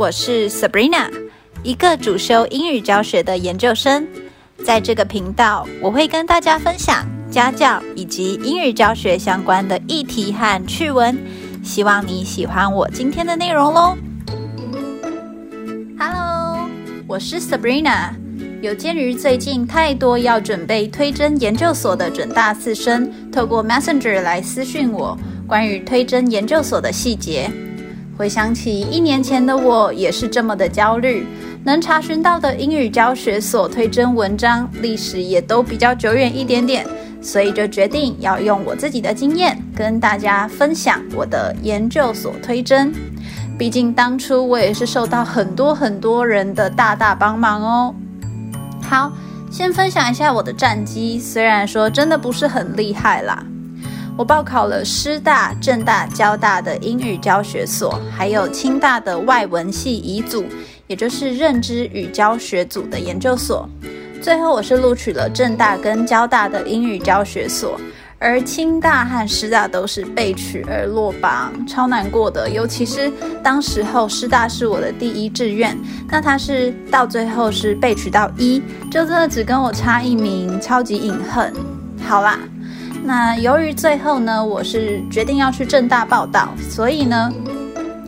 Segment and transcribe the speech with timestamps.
[0.00, 1.10] 我是 Sabrina，
[1.62, 4.08] 一个主修英语教学的研究生。
[4.64, 11.14] 在这个频道，我会跟大家分享家教以及英语教学相关的议题和趣闻。
[11.62, 13.94] 希望你喜欢我今天的内容喽。
[15.98, 16.66] Hello，
[17.06, 18.08] 我是 Sabrina。
[18.62, 25.14] 有鉴于最近太多要准备推甄研究所的准大四生，透过 Messenger 来私讯我
[25.46, 27.50] 关于推甄研究所的细节。
[28.20, 31.26] 回想起一年前的我，也是这么的焦虑。
[31.64, 36.86] 能查询到的英语教学所推真文章历史也都比较久远一点点，
[37.22, 42.92] 所以就决定要用我自己的经验跟大家分享我的研究所推真。
[43.58, 47.94] 毕竟当初我也是受到很多很多人的大大帮忙哦。
[48.82, 49.10] 好，
[49.50, 53.42] 先分享一下我的战绩，虽然说真的不是很厉害啦。
[54.20, 60.44] 我报考了师大、政大、交大的英语教学所，还有清大的外文系乙组，
[60.86, 63.66] 也就是认知与教学组的研究所。
[64.20, 67.80] 最后我是录取了政大跟交大的英语教学所，
[68.18, 72.46] 而清大和师大都是被取而落榜，超难过的。
[72.46, 73.10] 尤其是
[73.42, 75.74] 当时候师大是我的第一志愿，
[76.10, 81.50] 那他是到最后是被取到一，就真的只跟我差一名，超级隐恨。
[82.06, 82.38] 好啦。
[83.02, 87.32] 那由于最后呢，我是决定要去正大报道，所以呢，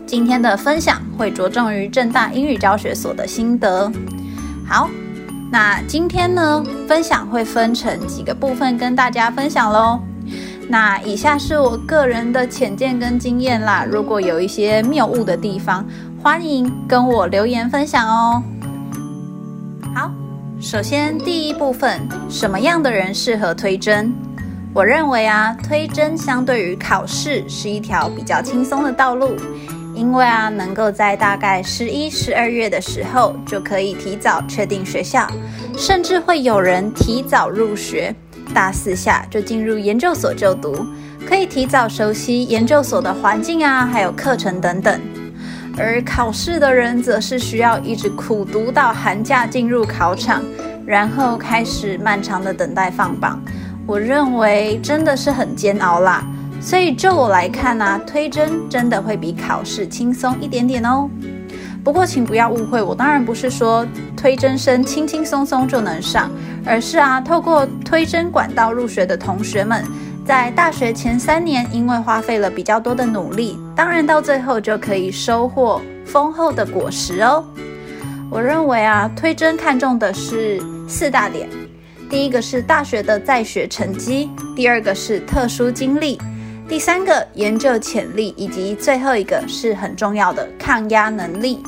[0.07, 3.91] 今天的分享会着重于正大英语教学所的心得。
[4.67, 4.89] 好，
[5.51, 9.99] 那今天呢，分享会分成几个部分跟大家分享喽。
[10.69, 15.85] 那以下是我个人的浅见跟经验啦，如果有一些谬误的地方，
[16.23, 18.43] 欢迎跟我留言分享哦。
[19.95, 20.11] 好，
[20.61, 24.13] 首先第一部分，什么样的人适合推甄？
[24.75, 29.37] 我认为啊，推甄相对于考试是一条比较轻松的道路，
[29.95, 35.31] 因为啊，能够在大概十一、十二月的时候就可以提早确定学校，
[35.77, 38.15] 甚至会有人提早入学，
[38.55, 40.87] 大四下就进入研究所就读，
[41.29, 44.99] 可以提早熟悉研究所的环境啊，还有课程等等。
[45.77, 50.43] 而考试的人则是需要一直苦读到寒假进入考场，
[50.87, 53.39] 然后开始漫长的等待放榜。
[53.87, 56.25] 我认为真的是很煎熬啦，
[56.61, 61.09] 所以就我来看呢，推甄真的会比考试轻松一点点哦。
[61.85, 63.85] 不过请不要误会，我当然不是说
[64.17, 66.31] 推甄生轻轻松松就能上，
[66.65, 69.85] 而是啊，透过推甄管道入学的同学们，
[70.25, 77.45] 在大学前三年因为花费了比较多的努力，当然到最后就可以收获丰厚的果实哦。
[78.31, 81.49] 我认为啊，推甄看重的是四大点。
[82.13, 86.21] 第一个是大学的在学成绩，第二个是特殊经历，
[86.69, 91.59] 第三个研究潜力，以及最后一个是很重要的抗压能力。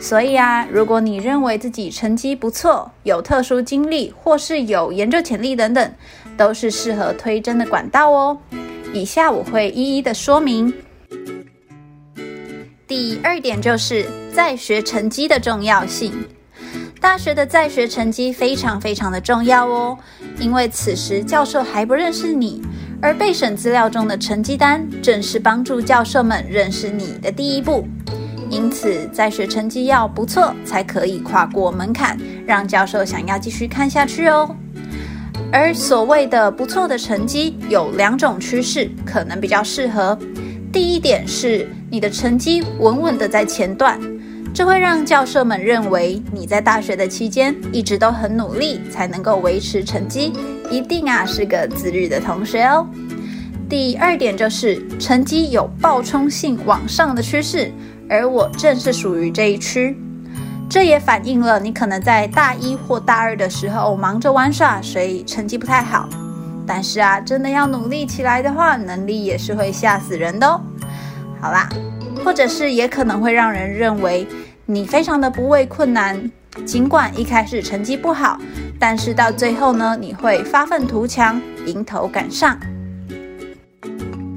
[0.00, 5.94] 所以啊，如果你认为自己成绩不错，有特殊经历，或是有研究潜力等等，
[6.34, 8.38] 都是适合推甄的管道哦。
[8.94, 10.72] 以下我会一一的说明。
[12.88, 16.10] 第二点就是在学成绩的重要性。
[17.04, 19.98] 大学的在学成绩非常非常的重要哦，
[20.38, 22.62] 因为此时教授还不认识你，
[22.98, 27.86] 而备审资料中的成绩单正是帮助教授们认识你的第一步。
[28.48, 34.56] 因此，在学成绩要不错，才可以跨过门槛，让教授想要继续看下去哦。
[35.52, 40.18] 而所谓的不错的成绩，有两种趋势可能比较适合。
[40.72, 44.00] 第一点是你的成绩稳稳的在前段。
[44.54, 50.32] 这会让教授们认为你在大学的期间一直都很努力，才能够维持成绩，
[50.70, 52.86] 一定啊是个自律的同学哦。
[53.68, 57.72] 第二点就是成绩有暴冲性往上的趋势，
[58.08, 59.98] 而我正是属于这一区。
[60.70, 66.08] 这也反映了你可能在大一或大二的时候忙着玩耍，所以成绩不太好。
[66.64, 70.60] 但是啊，真的要努力起来的话，能力也是会吓死人的哦。
[71.40, 71.68] 好啦。
[72.24, 74.26] 或者是也可能会让人认为
[74.66, 76.30] 你非常的不畏困难，
[76.64, 78.38] 尽管一开始成绩不好，
[78.78, 82.58] 但是到最后呢，你会发愤图强，迎头赶上。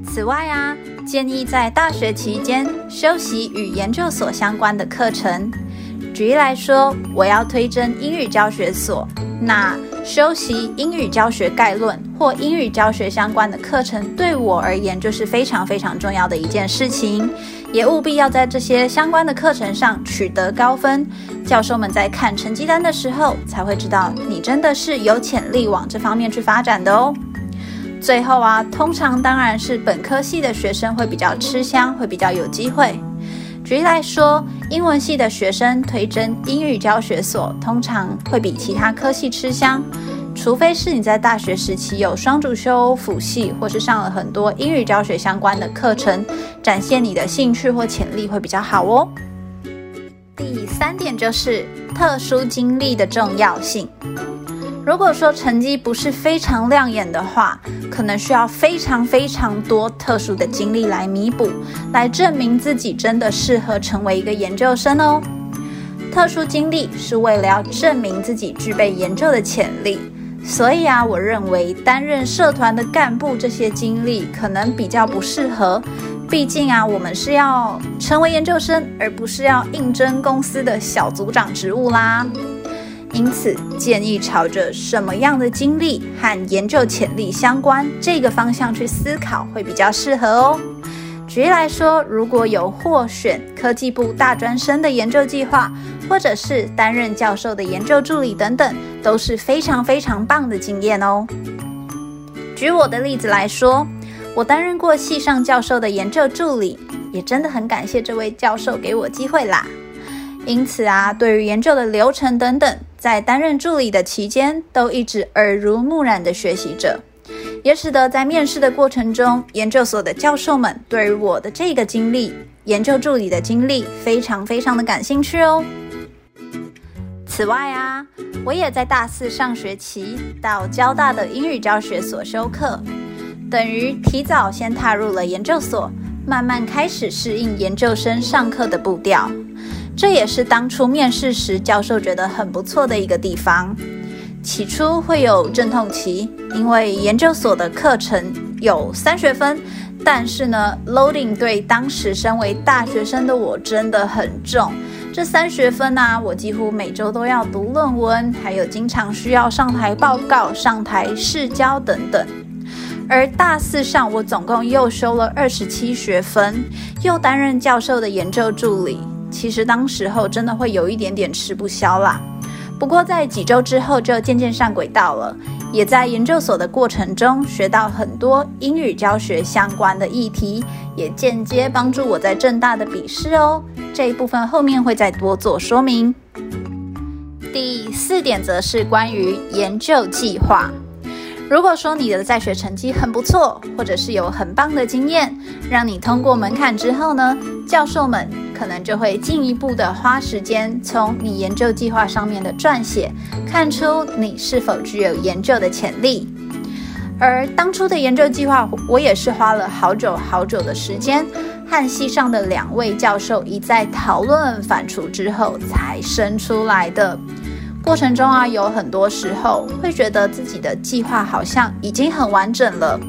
[0.04, 0.76] 此外啊，
[1.06, 5.50] 建议在大学期间修习与研究所相关的课程。
[6.12, 9.08] 举例来说，我要推甄英语教学所，
[9.40, 17.30] 那修习英语教学概论或英语教学相关的课程，对我而言就是非常非常重要的一件事情。
[17.72, 21.06] 也务必要在这些相关的课程上取得高分，
[21.44, 27.14] 教授们在看成绩单的时候，才会知道你真的是有潜力往这方面去发展的哦。
[28.00, 32.98] 最后啊，通常当然是本科系的学生会比较吃香，会比较有机会。
[33.64, 39.82] 举例来说，英文系的学生推甄英语教学所，通常会比其他科系吃香。
[40.40, 46.24] 除非是你在大学时期有双主修辅系，或是上了很多英语教学相关的课程，
[46.62, 49.08] 展现你的兴趣或潜力会比较好哦。
[50.36, 53.88] 第三点就是特殊经历的重要性。
[54.86, 57.60] 如果说成绩不是非常亮眼的话，
[57.90, 61.50] 可能需要非常非常多特殊的经历来弥补，
[61.92, 65.20] 来证明自己真的适合成为一个研究生哦。
[66.12, 69.98] 特殊经历是为了要证明自己具备研究的潜力。
[70.48, 75.80] 所以啊，我认为担任社团的干部这些经历可能比较不适合，
[76.28, 82.26] 毕竟啊，我们是要成为研究生，而不是要应征公司的小组长职务啦。
[83.12, 90.60] 因此，建议朝着什么样的经历和研究潜力相关这个方向去思考，会比较适合哦。
[91.28, 95.70] 举例来说，如果有获选科技部大专生的研究计划，
[96.08, 101.26] 或者是担任教授的研究助理等等，都是非常非常棒的经验哦。
[102.56, 103.86] 举我的例子来说，
[104.34, 106.78] 我担任过系上教授的研究助理，
[107.12, 109.66] 也真的很感谢这位教授给我机会啦。
[110.46, 116.98] 因此啊，对于研究的流程等等，在担任助理的期间，都一直耳濡目染的学习着。
[117.68, 122.32] 也使得在面试的过程中，研究所的教授们对于我的这个经历，
[122.64, 125.62] 研究助理的经历，非常非常的感兴趣哦。
[127.26, 128.06] 此外啊，
[128.42, 132.82] 我也在大四上学期到交大的英语教学所修课，
[133.50, 135.92] 等于提早先踏入了研究所，
[136.26, 139.30] 慢慢开始适应研究生上课的步调。
[139.94, 143.76] 这也是当初面试时教授觉得很不错的一个地方。
[144.48, 149.60] 起初会有阵痛期，因为研究所的课程有三学分，
[150.02, 154.72] 但是呢，loading 对当时身为大学生的我真的很重。
[155.12, 162.26] 这三学分呢，我几乎每周都要读论文，还有经常需要上台报告、上台试教等等。
[163.06, 166.64] 而大四上，我总共又修了二十七学分，
[167.02, 168.98] 又担任教授的研究助理，
[169.30, 172.18] 其实当时候真的会有一点点吃不消啦。
[172.78, 175.36] 不过，在几周之后就渐渐上轨道了，
[175.72, 180.64] 也在研究所的过程中学到很多英语教学相关的议题，
[180.94, 183.62] 也间接帮助我在正大的笔试哦。
[183.92, 186.14] 这一部分后面会再多做说明。
[187.52, 190.70] 第四点则是关于研究计划。
[191.50, 195.34] 如果说你的在学成绩很不错，或者是有很棒的经验，
[195.70, 197.34] 让你通过门槛之后呢，
[197.66, 203.10] 教授们可能就会进一步的花时间从你研究计划上面的撰写，
[203.50, 206.28] 看出你是否具有研究的潜力。
[207.18, 211.24] 而当初的研究计划，我也是花了好久好久的时间，
[211.66, 217.18] 和系上的两位教授一再讨论反刍之后才生出来的。
[217.82, 223.00] 过程中啊，有很多时候会觉得自己的计划好像已经很完整了，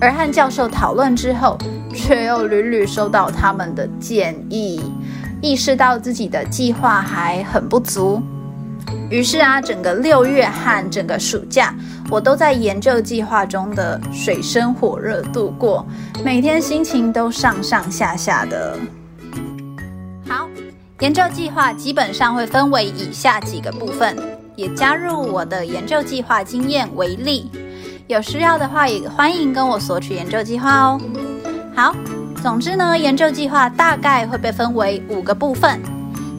[0.00, 1.56] 而和教授讨论之后，
[1.94, 4.82] 却又屡屡收到他们的建议，
[5.40, 8.20] 意识到自己的计划还很不足。
[9.08, 11.72] 于是啊，整个六月和整个暑假，
[12.10, 15.86] 我都在研究计划中的水深火热度过，
[16.24, 18.76] 每天心情都上上下下的。
[21.00, 24.16] 研究计划基本上会分为以下几个部分，
[24.54, 27.50] 也加入我的研究计划经验为例。
[28.06, 31.00] 有需要的话，也欢迎跟我索取研究计划哦。
[31.74, 31.94] 好，
[32.40, 35.80] 总之呢，研究计划大概会被分为五个部分。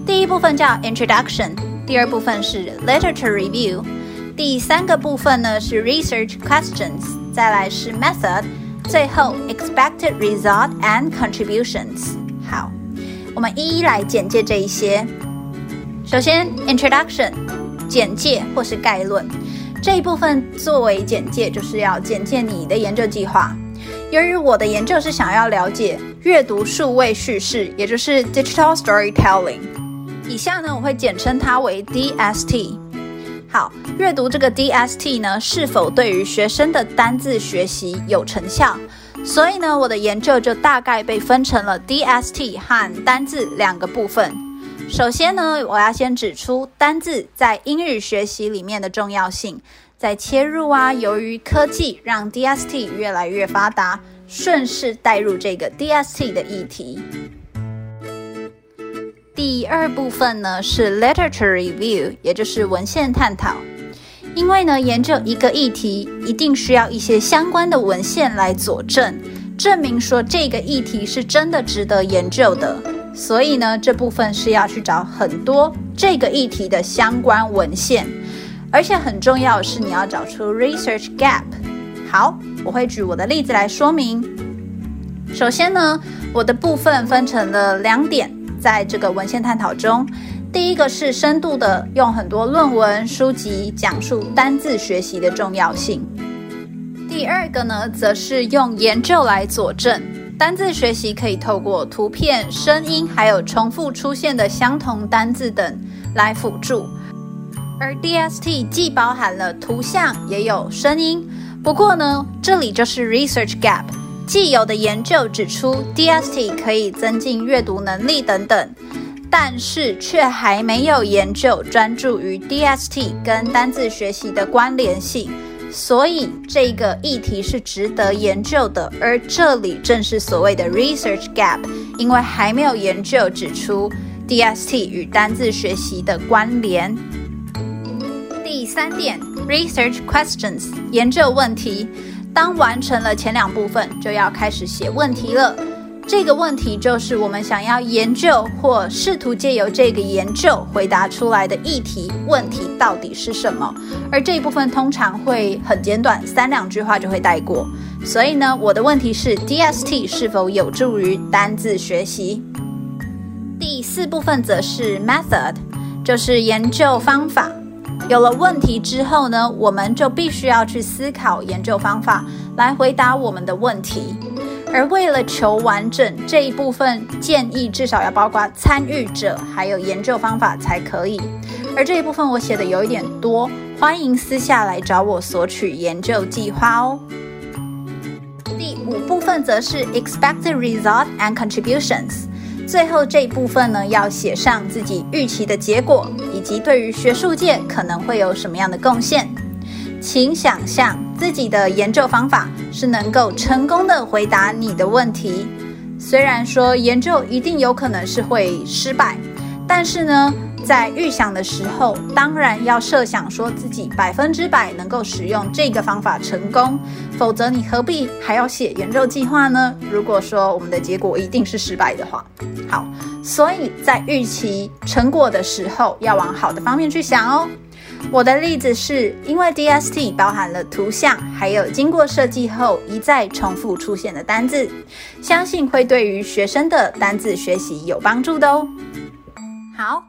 [0.06, 1.52] 第一部分叫 Introduction，
[1.86, 3.84] 第二部分是 Literature Review，
[4.38, 7.02] 第三个部分呢是 Research Questions，
[7.34, 8.46] 再来是 Method，
[8.86, 12.16] 最后 Expected Result and Contributions。
[12.50, 12.72] 好。
[13.36, 15.06] 我们一一来简介这一些。
[16.06, 17.34] 首先，introduction，
[17.90, 19.28] 简介或是概论
[19.84, 23.54] 这一部分作为简介，就是要简介你的研究计划。
[24.10, 29.60] 由于我的研究是想要了解阅读数位叙事，也就是 digital storytelling，
[30.30, 32.80] 以下呢我会简称它为 DST。
[33.50, 38.78] 好，阅读这个 DST 呢，是否对于学生的单字学习有成效？
[39.26, 44.34] 所以呢，我的研究就大概被分成了 DST 和单字两个部分。
[44.88, 49.60] 首先呢，我要先指出单字在英语学习里面的重要性，
[49.98, 57.02] 再切入啊，由于科技让 DST 越来越发达，顺势带入这个 DST 的议题。
[59.34, 63.56] 第二部分呢是 Literature Review，也就是文献探讨。
[64.36, 69.18] 因为呢，研究一个议题一定需要一些相关的文献来佐证，
[69.58, 72.78] 证明说这个议题是真的值得研究的。
[73.14, 78.06] 所以呢，这部分是要去找很多这个议题的相关文献，
[78.70, 81.44] 而且很重要的是你要找出 research gap。
[82.12, 84.22] 好，我会举我的例子来说明。
[85.34, 85.98] 首先呢，
[86.34, 90.06] 我的部分分成了两点，在这个文献探讨中，
[90.56, 96.02] 第一个是深度的用很多论文书籍讲述单字学习的重要性。
[97.10, 100.02] 第二个呢，则是用研究来佐证
[100.40, 105.78] 单字学习可以透过图片、声音，还有重复出现的相同单字等
[106.16, 106.88] 来辅助。
[107.78, 111.30] 而 DST 既包含了图像，也有声音。
[111.62, 113.84] 不过呢，这里就是 research gap。
[114.26, 118.70] 既有的研究指出 DST 可以增进阅读能力等等，
[119.38, 125.30] 但是却还没有研究专注于 DST 跟单字学习的关联性。
[125.70, 131.60] 所以这个议题是值得研究的，而这里正是所谓的 research gap，
[131.98, 133.92] 因为还没有研究指出
[134.26, 136.96] DST 与单字学习的关联。
[138.42, 141.86] 第三点，research questions 研究问题，
[142.34, 145.54] 当完成了前两部分，就要开始写问题了。
[146.08, 153.74] 这个问题就是我们想要研究或试图借由这个研究回答出来的议题问题到底是什么，
[154.12, 157.68] 而这一部分通常会很简短，三两句话就会带过。
[158.06, 162.44] 所以呢，我的问题是 DST 是否有助于单字学习？
[163.60, 165.56] 第四部分则是 method，
[166.04, 167.52] 就是研究方法。
[168.08, 172.24] 有了问题之后呢，我们就必须要去思考研究方法
[172.58, 174.16] 来回答我们的问题。
[174.74, 181.22] 而为了求完整，这一部分建议至少要包括参与者还有研究方法才可以。
[181.78, 187.00] 而这一部分我写的有一点多，欢迎私下来找我索取研究计划哦。
[188.58, 192.26] 第五部分则是 expected result and contributions，
[192.68, 199.30] 最后这一部分呢要写上自己预期的结果，以及对于学术界可能会有什么样的贡献。
[200.02, 205.48] 请想象自己的研究方法是能够成功的回答你的问题。
[205.98, 209.18] 虽然说研究一定有可能是会失败，
[209.66, 210.34] 但是呢，
[210.66, 216.78] 在预想的时候，当然要设想说自己百分之百能够使用这个方法成功，
[217.18, 219.74] 否则你何必还要写研究计划呢？
[219.90, 222.26] 如果说我们的结果一定是失败的话，
[222.68, 222.86] 好，
[223.24, 227.48] 所以在预期成果的时候，要往好的方面去想哦。
[228.12, 234.70] 我的例子是因为 DST 包含了图像，还有经过设计后一再重复出现的单字，
[235.22, 238.66] 相信会对于学生的单字学习有帮助的哦。
[239.78, 240.06] 好，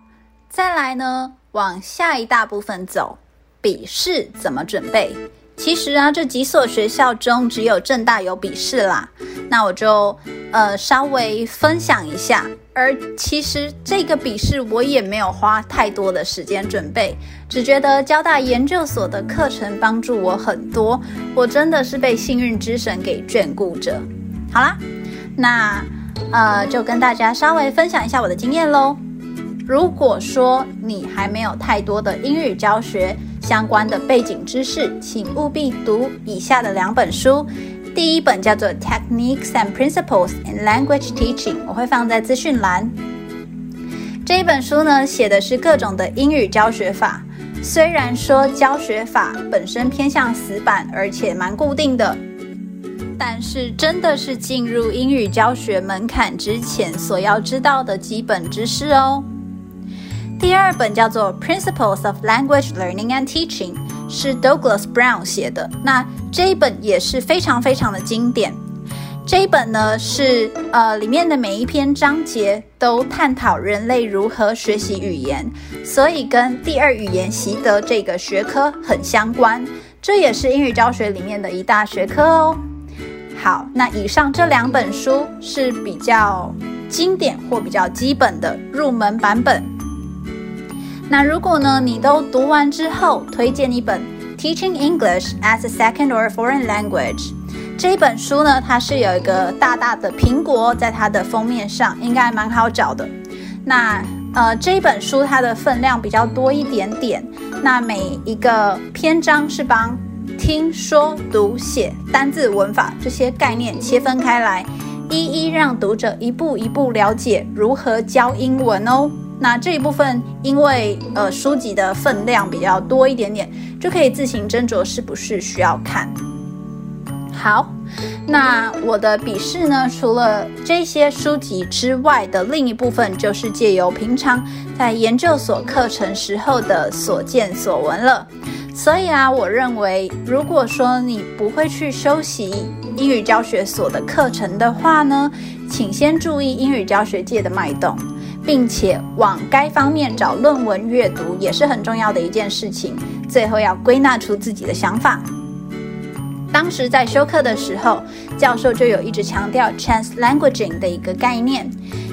[0.49, 3.19] 再来呢，往下一大部分走，
[3.61, 5.15] 笔试怎么准备？
[5.57, 9.09] 其实啊，这几所学校中只有正大有笔试啦。
[9.49, 10.17] 那我就
[10.53, 12.47] 呃稍微分享一下。
[12.79, 17.17] 而其实这个笔试我也没有花太多的时间准备，
[17.49, 21.01] 只觉得交大研究所的课程帮助我很多，
[21.35, 23.99] 我真的是被幸运之神给眷顾着。
[24.53, 24.77] 好啦，
[25.35, 25.83] 那
[26.31, 28.95] 呃就跟大家稍微分享一下我的经验喽。
[29.67, 37.47] 如果说你还没有太多的英语教学相关的背景知识，请务必读以下的两本书。
[37.97, 42.87] 第一本叫做《Techniques and Principles in Language Teaching》，我会放在资讯栏。
[44.27, 47.23] 这一本书呢，写的是各种的英语教学法。
[47.63, 52.15] 虽然说教学法本身偏向死板，而且蛮固定的，
[53.19, 59.25] 但是真的是进入英语教学门槛之前所要知道的基本知识哦。
[60.39, 63.73] 第二本叫做《Principles of Language Learning and Teaching》。
[64.09, 68.55] 是 Douglas Brown 写的，那这一本也是非常非常的经典。
[69.27, 75.45] 这一本呢是呃里面的每一篇章节都探讨人类如何学习语言，
[75.85, 79.67] 所以跟第二语言习得这个学科很相关。
[80.01, 82.57] 这也是英语教学里面的一大学科哦。
[83.43, 86.55] 好，那以上这两本书是比较
[86.89, 89.61] 经典或比较基本的入门版本。
[91.09, 94.01] 那如果呢，你都读完之后，推荐一本
[94.37, 97.31] 《Teaching English as a Second or Foreign Language》
[97.79, 103.09] 这一本书呢，它是有一个大大的苹果在它的封面上，应该蛮好找的。
[103.65, 104.03] 那
[104.35, 107.25] 呃，这一本书它的分量比较多一点点，
[107.63, 109.97] 那每一个篇章是帮
[110.39, 114.67] 听说读写单字文法这些概念切分开来，
[115.09, 119.09] 一一让读者一步一步了解如何教英文哦。
[119.39, 123.51] 那这一部分，因为呃书籍的分量比较多一点点，
[123.81, 126.09] 就可以自行斟酌是不是需要看。
[127.33, 127.71] 好，
[128.27, 134.43] 那我的笔试呢，除了这些书籍之外的另一部分，就是借由平常
[134.79, 138.27] 在研究所课程时候的所见所闻了。
[138.75, 142.55] 所以啊，我认为，如果说你不会去修习
[142.97, 145.31] 英语教学所的课程的话呢，
[145.71, 147.97] 请先注意英语教学界的脉动，
[148.47, 152.97] 并且往该方面找论文阅读，也是很重要的一件事情。
[153.29, 155.21] 最后要归纳出自己的想法。
[156.53, 158.01] 当时在修课的时候，
[158.39, 161.69] 教授就有一直强调 chance languaging 的一个概念，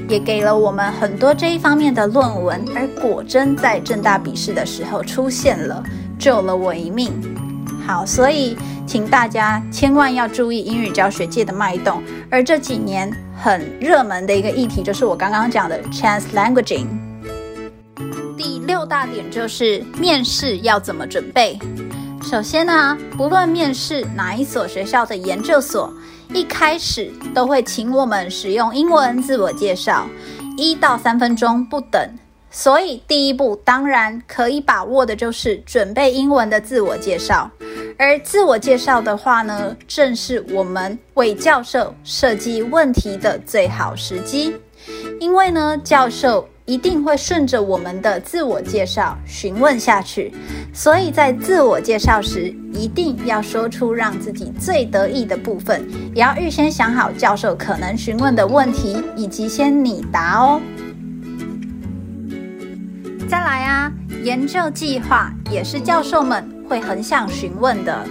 [0.09, 5.81] 也给了我们很多这一方面的论文，而果真在正大笔试的时候出现了。
[6.19, 7.11] 救了我一命。
[7.85, 12.01] 好，所以请大家千万要注意英语教学界的脉动。
[12.29, 16.87] 而这几年很热门的一个议题，就是我刚刚讲的 chance languaging。
[18.37, 21.59] 第六大点就是面试要怎么准备。
[22.21, 25.93] 首先呢，不论面试哪一所学校的研究所，
[26.33, 30.07] 一开始都会请我们使用英文自我介绍，
[30.57, 32.09] 一到三分钟不等。
[32.55, 37.49] 所以，第一步当然可以把握的就是准备英文的自我介绍。
[37.97, 44.55] 而自我介绍的话呢，正是我们为教授设计问题的最好时机。
[45.19, 50.31] 因为呢，教授一定会顺着我们的自我介绍询问下去，
[50.71, 55.83] 所以在自我介绍时，一定要说出让自己最得意的部分，
[56.13, 60.61] 也要预先想好教授可能询问的问题，以及先拟答哦。
[63.33, 63.91] 再来啊，
[64.23, 68.05] 研究计划也是教授们会很想询问的。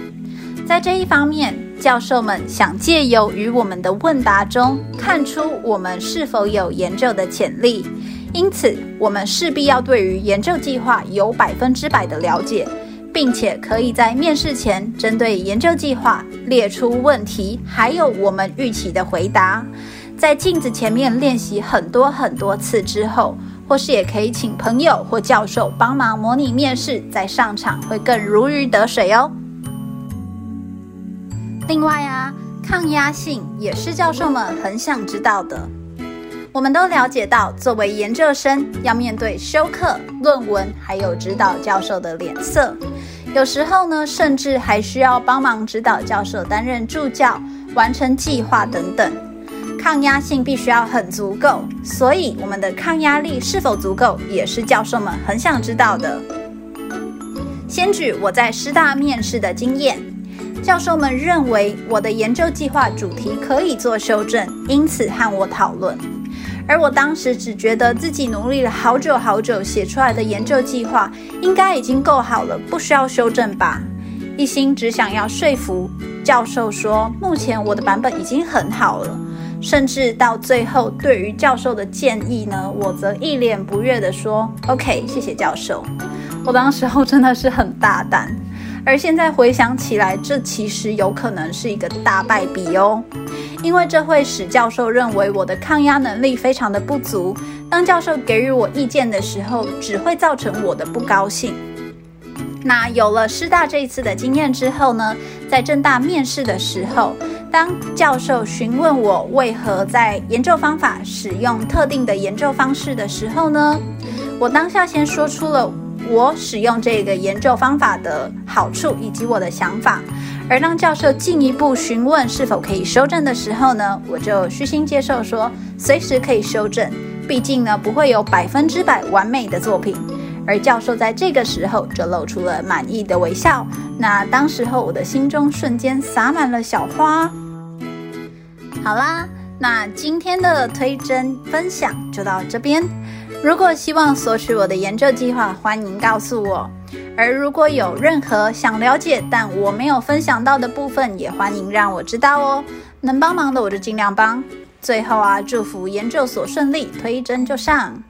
[0.67, 7.85] 在这一方面，教授们想借由与我们的问答中看出我们是否有研究的潜力，
[8.33, 12.67] 因此我们势必要对于研究计划有百分之百的了解，
[13.13, 19.65] 并且可以在面试前针对研究计划列出问题，还有我们预期的回答，
[20.17, 23.37] 在镜子前面练习很多很多次之后。
[23.67, 29.31] 或是也可以请朋友或教授帮忙模拟面试，再上场会更如鱼得水哦。
[31.67, 35.67] 另外啊，抗压性也是教授们很想知道的。
[36.51, 42.77] 我们都了解到，作为研究生要面对修课、论文，还有指导教授的脸色，
[43.33, 47.41] 有时候呢，甚至还需要帮忙指导教授担任助教、
[47.73, 49.11] 完成计划等等。
[49.83, 56.21] 抗压性必须要很足够，所以我们的抗压力是否足够，也是教授们很想知道的。
[57.67, 59.99] 先举我在师大面试的经验，
[60.63, 65.97] 教授们认为我的研究计划主题可以做修正，因此和我讨论。
[66.65, 73.81] 而我当时只觉得自己努力了好久好久写出来的研究计划应该已经够好了，不需要修正吧。
[74.37, 75.89] 一心只想要说服
[76.23, 79.19] 教授说，目前我的版本已经很好了。
[79.63, 85.83] 甚至到最后，对于教授的建议呢，我则一脸不悦地说：“OK，谢谢教授。”
[86.45, 88.35] 我当时候真的是很大胆，
[88.85, 93.01] 而现在回想起来，这其实有可能是一个大败笔哦，
[93.63, 97.33] 因为这会使教授认为我的抗压能力非常的不足。
[97.69, 101.55] 当教授给予我意见的时候，只会造成我的不高兴。
[102.65, 105.15] 那有了师大这一次的经验之后呢，
[105.49, 107.13] 在正大面试的时候。
[107.53, 113.79] 当教授询问我为何在研究方法使用特定的研究方式的时候呢，
[114.39, 115.71] 我当下先说出了
[116.09, 120.01] 我使用这个研究方法的好处以及我的想法。
[120.49, 126.91] 而当教授进一步询问是否可以修正的时候呢，我就虚心接受说随时可以修正，
[127.27, 129.95] 毕竟呢不会有百分之百完美的作品。
[130.47, 133.63] 而教授在这个时候就露出了满意的微笑。
[133.99, 137.31] 那当时候我的心中瞬间洒满了小花。
[138.83, 139.25] 好啦，
[139.59, 142.83] 那今天的推针分享就到这边。
[143.41, 146.69] 如果希望索取我的研究计划，欢迎告诉我。
[147.15, 152.63] 而如果有任何想了解但我没有分享到的部分，也欢迎让我知道哦。
[152.99, 154.43] 能帮忙的我就尽量帮。
[154.81, 158.03] 最后啊，祝福研究所顺利，推针就上。